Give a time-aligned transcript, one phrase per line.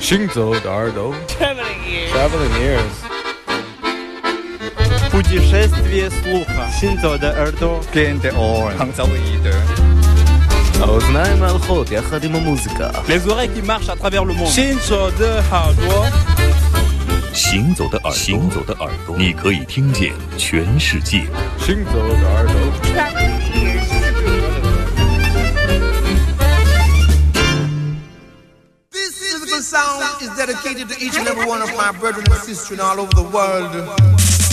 [0.00, 2.10] 行走的耳朵 Traveling ears.
[2.12, 2.94] Traveling ears
[5.10, 6.70] Путешествие слуха.
[6.80, 7.80] Синзо де Эрдо.
[7.92, 8.72] Gente on.
[10.80, 14.48] האוזניים הלכות יחד עם המוזיקה Les oreilles qui marchent à travers le monde.
[14.48, 16.10] Shinzo de Hardwa.
[17.34, 21.24] 行走的耳朵，行走的耳朵，你可以听见全世界。
[21.58, 22.54] 行走的耳朵
[30.37, 34.46] Dedicated to each and every one of my brethren and sisters all over the world.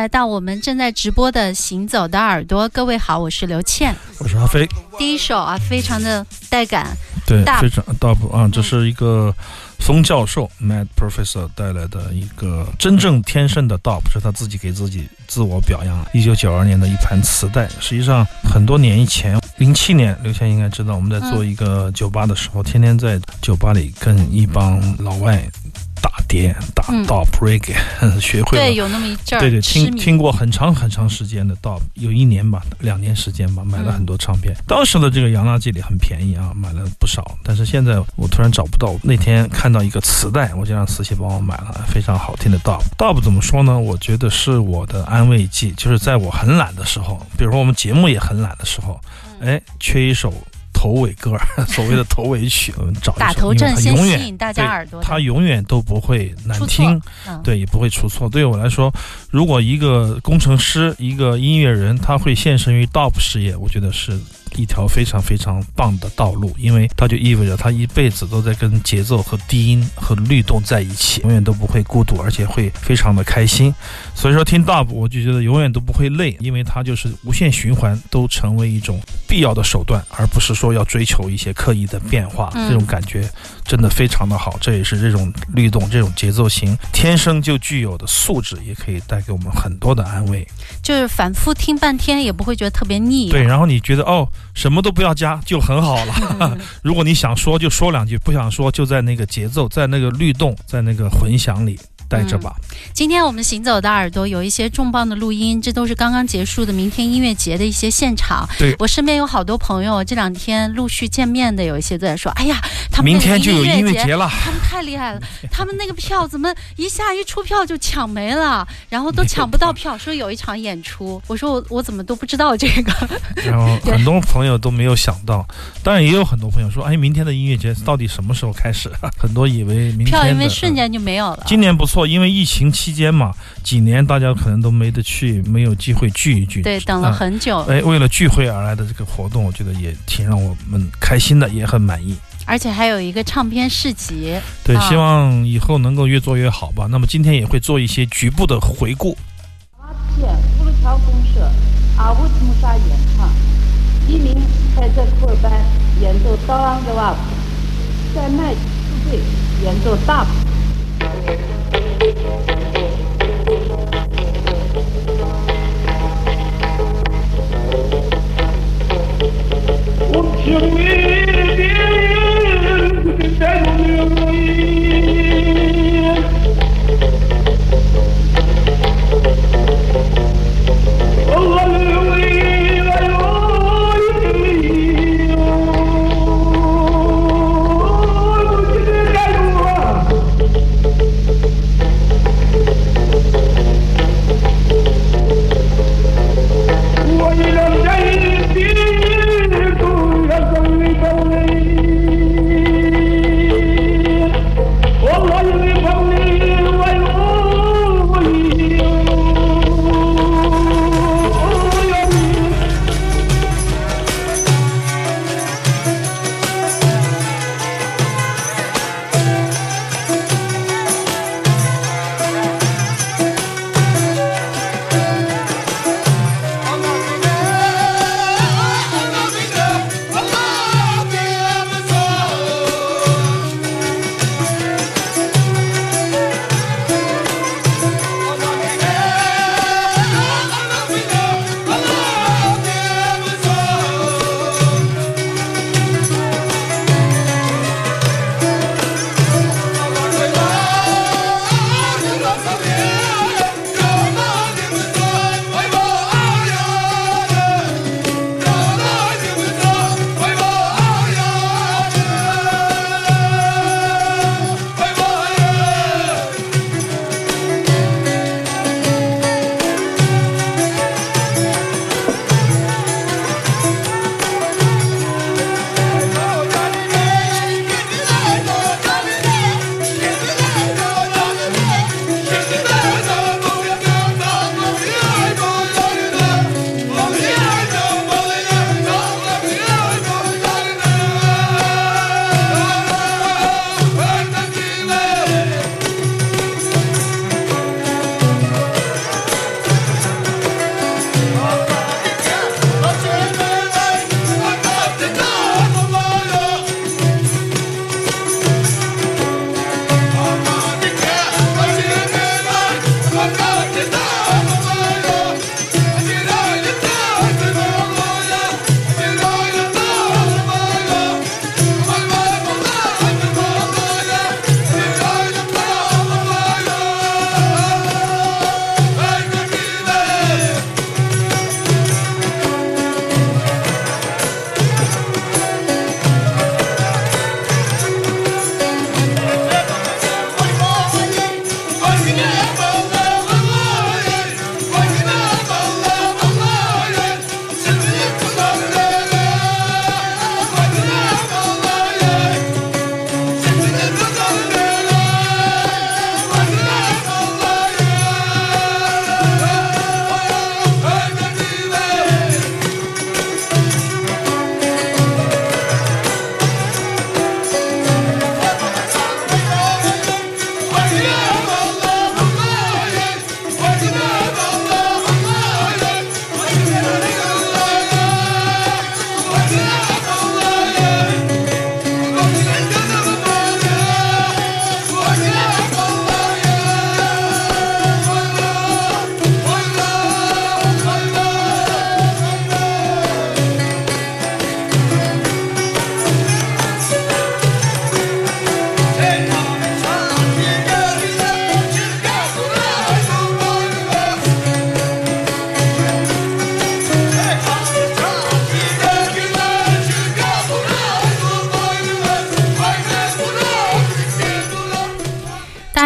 [0.00, 2.64] 来到我们正在直播的《行走的耳朵》。
[2.72, 3.94] 各位好，我是刘倩。
[4.18, 4.66] 我是阿飞。
[4.96, 9.30] 第一首啊，非常的带感，对非常 Dub 啊，这是一个
[9.78, 16.02] 冯教授 Mad Professor 带来的一个真正天生的 Dub，是他自己给自己自我表扬。
[16.14, 25.69] 一九九二年的一盘磁带，实际上很多年以前，零七年，刘谦应该知道，我们在做一个酒吧的时候，天天在酒吧里跟一帮老外打
[26.30, 27.74] 碟、打嗯 Dub Reggae，
[28.20, 34.54] 学会了对，有那么一阵儿对对，听听过很长很长时间的 Dub，有一年吧，两年时间吧，买了很多唱片。
[34.64, 37.36] 当时的这个洋垃圾里很便宜啊，买了不少。
[37.42, 42.80] 但是现在我突然找不到，那天看到一个磁带，我就让磁器帮我买了，非常好听的 Dub。
[42.96, 43.76] Dub 怎么说呢？
[43.76, 49.00] 我觉得是我的安慰剂，就是在我很懒的时候，比如说我们节目也很懒的时候，
[49.40, 50.32] 哎，缺一首。
[50.80, 51.36] 头尾歌，
[51.68, 56.98] 所谓的头尾曲，我们找一首，打头因为阵先吸它永远引大家耳朵的，它永远都不会难听，
[57.28, 58.30] 嗯，对，也不会出错。
[58.30, 58.90] 对于我来说，
[59.30, 64.18] 如果一个工程师、一个音乐人，他会献身于 DOP 事业，我觉得是
[64.56, 73.72] 一条非常非常棒的道路，因为它就意味着他一辈子都在跟节奏和低音和律动在一起，永远都不会孤独，而且会非常的开心。
[74.16, 82.50] 所以说听 DOP，我就觉得永远都不会累，因为它就是无限循环，都成为一种必要的手段，而不是说要追求一些刻意的变化。
[82.54, 83.28] 嗯这种感觉
[83.64, 90.46] 真的非常的好，这也是这种律动、这种节奏型天生就具有的素质，也可以带给我们很多的安慰。
[90.82, 93.32] 就是反复听半天也不会觉得特别腻、啊。
[93.32, 96.58] 对，然后你觉得哦，什么都不要加就很好了。
[96.82, 101.78] 如果你想说就说两句，不想说就在那个节奏、在那个律动、在那个混响里
[102.10, 102.54] 待着吧。
[102.92, 108.46] 今天我们行走的耳朵有一些重磅的录音，这都是刚刚结束的明天音乐节的一些现场。
[108.58, 112.60] 对我身边有好多朋友，这两天陆续见面的，有一些都在说：“哎呀，
[112.90, 114.28] 他们明天就有音乐节节了。
[114.28, 115.20] 他们太厉害了，
[115.52, 121.22] 他们那个票怎么一下一出票就抢没了，然后都抢不到票，说有一场演出。
[121.28, 122.92] 我说我我怎么都不知道这个，
[123.44, 125.46] 然后 很多朋友都没有想到，
[125.84, 128.90] 当然也有很多朋友说，哎，明天的音乐节到底什么时候开始？
[129.16, 131.44] 很多以为明天票因为瞬间就没有了。
[131.46, 133.32] 今年不错，因为疫情期间嘛，
[133.62, 136.62] 几年大家可能都没得去，没有机会聚一聚。
[136.62, 142.16] 对，等了啊很久，哎，为了聚会而来的这个活动，我觉得也挺让我们开心的，也很满意。
[142.46, 144.34] 而且还有一个唱片市集。
[144.64, 146.88] 对，啊希望以后能够越做越好吧。
[146.90, 149.16] 那么今天也会做一些局部的回顾。
[150.18, 151.48] 县福禄桥公社
[151.96, 153.30] 阿乌木沙演唱，
[154.08, 154.34] 一名
[154.76, 155.52] 在这库尔班
[156.00, 157.18] 演奏刀郎的瓦普，
[158.14, 159.20] 在麦部队
[159.62, 160.30] 演奏大谱。
[170.10, 171.00] Uçurum bir
[173.18, 174.16] bir ben ölüyorum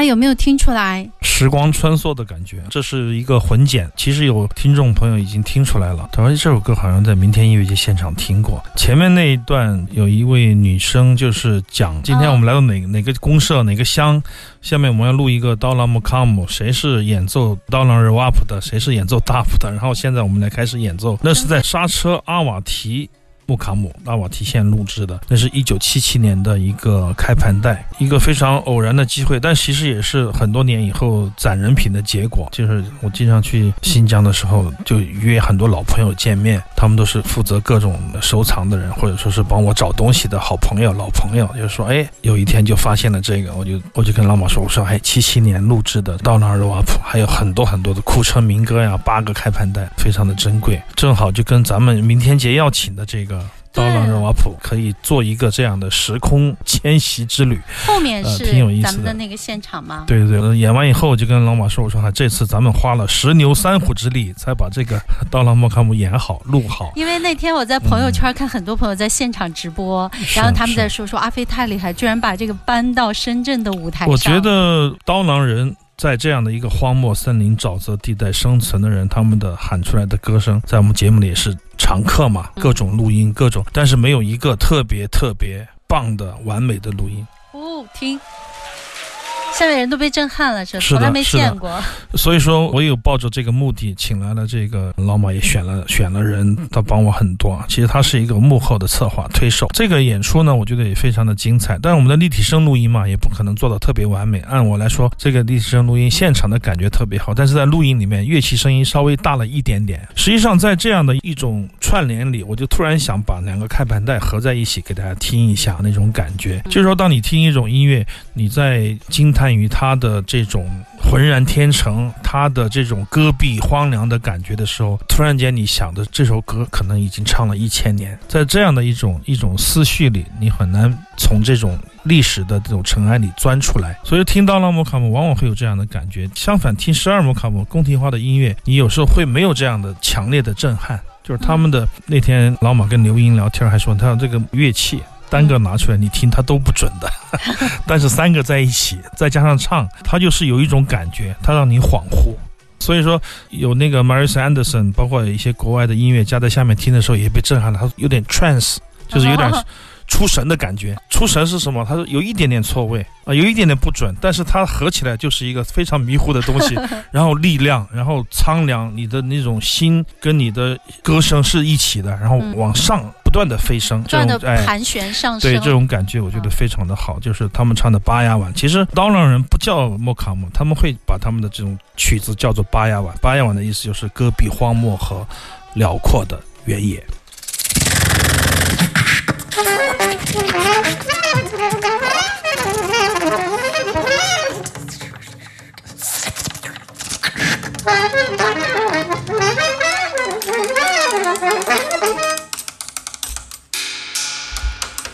[0.05, 1.09] 家有没有听出来？
[1.23, 3.91] 时光穿梭的感觉，这是一个混剪。
[3.97, 8.63] 其实有听众朋友已经听出来了，他说这首歌好像在明天音乐节现场听过。
[8.77, 14.23] 前面那一段有一位女生就是讲，今天我们来到哪哪个公社哪个乡，
[14.63, 19.71] 下面我们要录一个刀郎木卡姆，谁是演奏刀郎 r a p 的，谁是演奏大普的。
[19.71, 23.11] 然后现在我们来开始演奏，那是在刹车阿瓦提。
[23.47, 32.49] 穆卡姆拉瓦提线录制的，那是一九七七年的一个开盘带，一个非常偶然的机会，但其实也是很多年以后攒人品的结果。
[32.53, 41.47] 就是我经常去新疆的时候，就约很多老朋友见面，他们都是负责各种收藏的人，或者说是帮我找东西的好朋友、老朋友。
[41.55, 53.34] 就是说，哎，有一天就发现了这个，我就我就跟老马说，我说，哎，七七年录制的《到那尔瓦普》，还有很多很多的库车民歌呀，八个开盘带，非常的珍贵，正好就跟咱们明天节要请的这个。
[53.75, 60.05] 刀郎人瓦普可以做一个这样的时空迁徙之旅，后面是挺有意思咱们的那个现场吗？
[60.07, 74.09] 对对对，演完以后我就跟老马说：“我说哈，这次咱们花了十牛三虎之力才把这个 刀郎莫卡姆演好录好。”因为那天我在朋友圈看很多朋友在现场直播，然后他们在说说阿飞太厉害，居然把这个搬到深圳的舞台上。
[74.09, 75.75] 我觉得刀郎人。
[75.97, 82.51] 在这样的一个荒漠、森林、沼泽地带生存的人，他们的喊出来的歌声，在我们节目里也是常客嘛。
[82.57, 87.27] 各种录音，各种，但是没有一个特别特别棒的、完美的录音。
[87.53, 88.19] 哦，听。
[89.59, 91.71] 下面人都被震撼了，这从来没见过。
[92.15, 97.65] 所以说我有抱着这个目的，请来了这个老马，也选了选了人，他帮我很多。
[97.69, 99.69] 其实他是一个幕后的策划推手。
[99.73, 101.79] 这个演出呢，我觉得也非常的精彩。
[101.81, 104.41] 但是我们的立体声录音嘛，也不可能做到特别完美。
[104.41, 110.01] 按我来说，这个立体声录音现场的感觉特别好，但是在录音里面乐器声音稍微大了一点点。
[110.17, 116.61] 实际上在这样的一种串联里，我就突然想把两个开盘带合在一起给大家听一下那种感觉。
[116.65, 119.44] 就是说，当你听一种音乐，你在惊叹。
[119.45, 120.67] 关于他的这种
[120.99, 133.99] 浑然天成，他的这种戈壁荒凉的感觉的时候，突然间你想的这首歌可能已经唱了一千年，在这样的一种一种思绪里，你很难从这种历史的这种尘埃里钻出来。
[134.03, 140.99] 所以听到拉莫卡姆往往会有这样的感觉，相反听十二摩卡姆宫廷化的音乐，你有时候会没有这样的强烈的震撼。
[141.23, 145.03] 就是他们的那天老马跟刘英聊天还说，他这个乐器。
[145.29, 147.11] 单个拿出来你听，它都不准的。
[147.87, 152.35] 但是三个在一起，再加上唱，它就是有一种感觉，它让你恍惚。
[152.79, 158.79] 所以说，有那个 Marisa Anderson，包括一些国外的音乐家在下面听的时候也被震撼了，他有点 trance，
[159.09, 159.51] 就是有点。
[160.07, 161.83] 出神的感觉，出神是什么？
[161.89, 166.79] 它是有一点点错位啊，有一点点不准，但是它合起来就是一个非常迷糊的东西。
[167.11, 177.19] 然后力量，然后苍凉，你的那种心跟你的歌声是一起的，然后往上不不断的飞升，不断的盘旋上升，对这种感觉，我觉得非常的好。
[177.19, 183.13] 就是他们唱的巴亚碗，其实刀郎人不叫莫卡姆，他们会把他们的这种曲子叫做巴亚碗。
[183.21, 185.27] 巴亚碗的意思就是戈壁荒漠和
[185.75, 187.05] 辽阔的原野。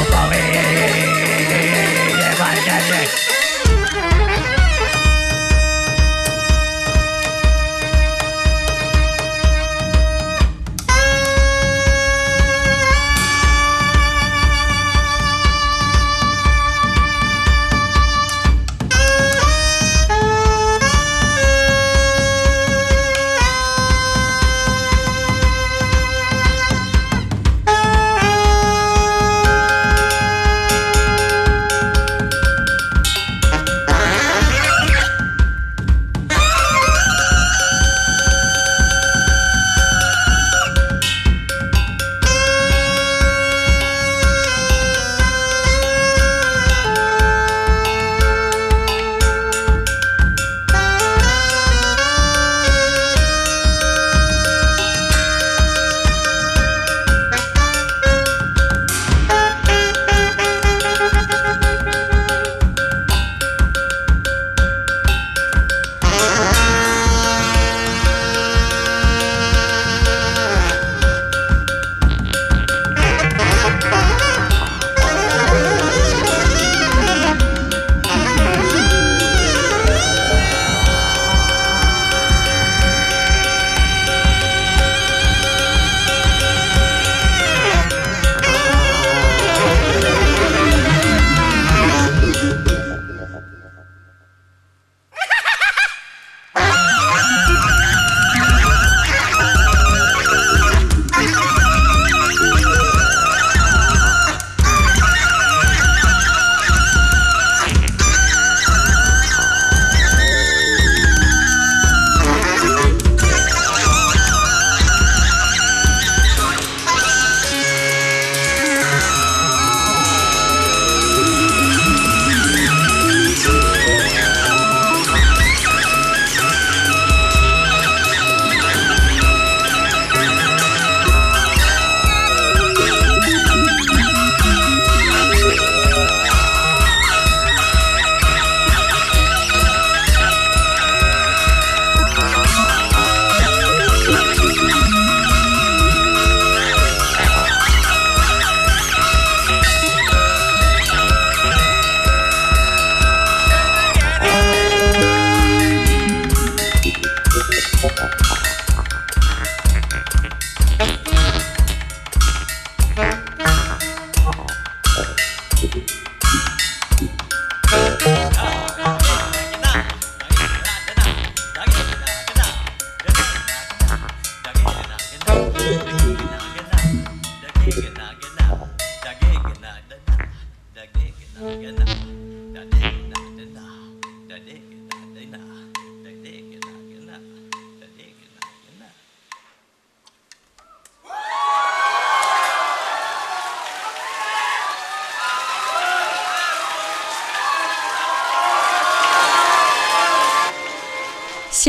[0.00, 0.40] Don't go away,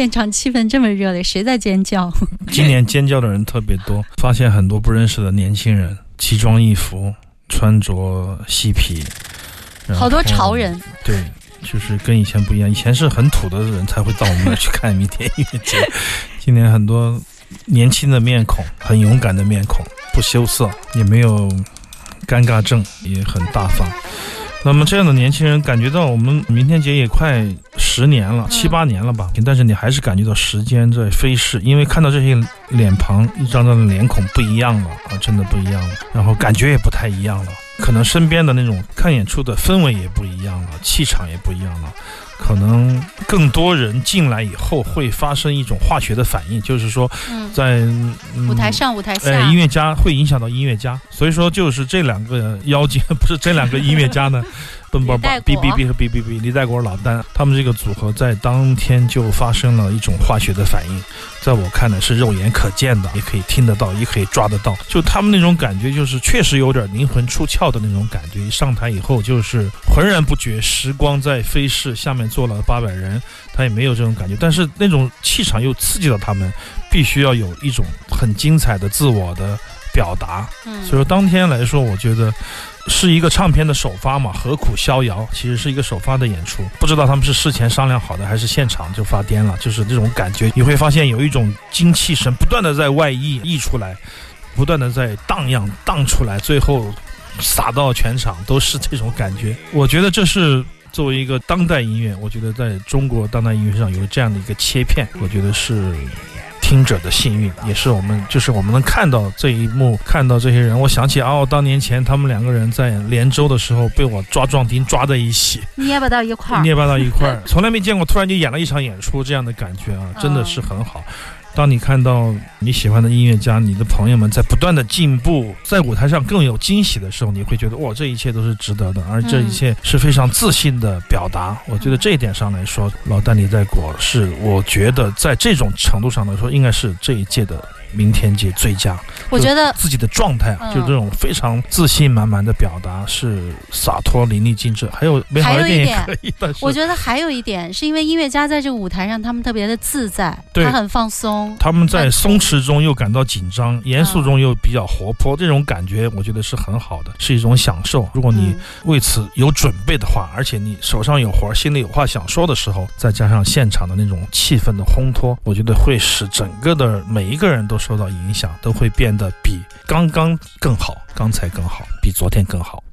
[0.01, 2.11] 现场气氛这么热烈，谁在尖叫？
[2.51, 7.13] 今年尖叫的人特别多，发现很多不认识的年轻人，奇装异服，
[7.47, 9.03] 穿着嬉皮，
[9.93, 10.75] 好多潮人。
[11.05, 11.23] 对，
[11.61, 15.77] 就是跟以前不一样，以前是很土的人才会到我们那儿去看明天音乐节，
[16.43, 17.21] 今年很多
[17.65, 21.47] 年轻的面孔，很勇敢的面孔，不羞涩，也没有
[22.25, 23.87] 尴尬症，也很大方。
[24.63, 27.43] 那么这样的年轻人感觉到我们明天节也快
[27.77, 29.29] 十年了，七八年了吧？
[29.43, 41.91] 但是你还是感觉到时间在飞逝，因为看到这些脸庞，一张张的脸孔不一样了啊，真的不一样了，然后感觉也不太一样了，可能身边的那种看演出的氛围也不一样了，气场也不一样了。
[42.43, 47.09] 可能更多人进来以后会发生一种化学的反应，就是说，
[47.53, 48.15] 在、嗯、
[48.49, 54.43] 舞台上、舞台下，哎，音乐家会影响到音乐家，所以说就是这两个妖精， 不是这两个音乐家呢，
[54.91, 61.03] 奔波吧，B B B 和 B B B，李代国、老丹，他们这个组合在当天就发生了一种化学的反应，
[61.41, 68.41] 在我看来是肉眼可见的，也可以听得到，也可以抓得到，就他们那种感觉，就是确实有点灵魂出窍的那种感觉。
[68.41, 73.21] 一上台以后就是浑然不觉时光在飞逝，下面坐了八百人，
[73.53, 76.51] 他也没有这种感觉，但是那种气场又刺激到他们，
[76.91, 79.57] 必须要有一种很精彩的自我的
[79.93, 80.47] 表达。
[80.65, 82.33] 嗯，所以说当天来说，我觉得
[82.87, 85.27] 是一个唱片的首发嘛，何苦逍遥？
[85.31, 90.51] 其实是一个首发的演出，不知道他们是事前商量好的，还是现场就发癫了，就是这种感觉。
[90.55, 93.95] 你会发现有一种精气神不断的在外溢溢出来，
[94.55, 96.93] 不断的在荡漾荡出来，最后
[97.39, 99.55] 洒到全场都是这种感觉。
[99.71, 105.95] 我觉得这是作为一个当代音乐，我觉得在中国当代音乐上有这样的一个切片，我觉得是。
[106.71, 110.79] 听者的幸运，也是我们，就是我们能看到这一幕，看到这些人。
[110.79, 121.03] 我想起哦，当年前他们两个人在连州的时候被我抓壮丁抓在一起，捏不到一块儿，捏不到一块儿，从来没见过，突然就演了一场演出，这样的感觉啊，真的是很好。
[121.53, 131.57] 当你看到你喜欢的音乐家、你的朋友们在不断的进步，在舞台上更有惊喜的时候，你会觉得哇，这一切都是值得的，而这一切是非常自信的表达。
[131.67, 137.63] 我觉得这一点上来说，老丹尼在国是，我觉得在这种程度上来说，应该是这一届的。
[137.93, 138.97] 明天姐最佳，
[139.29, 144.89] 我觉得自己的状态啊，就这种非常自信满满的表达是洒脱淋漓尽致。
[144.91, 151.53] 还有美好的电影可以，但是我觉得还有一点是因为音乐家在这个舞台上，他们特别的自在，他很放松。
[151.59, 158.07] 他们在松弛中又感到紧张，严肃中又比较活泼，这种感觉我觉得是很好的，是一种享受。
[158.13, 167.80] 如果你为此有准备的话，而且你手上有活，心里有话想说的时候，再加上现场的那种气氛的烘托，我觉得会使整个的每一个人都。
[167.81, 172.83] 受到影响，都会变得比刚刚更好，刚才更好，比昨天更好。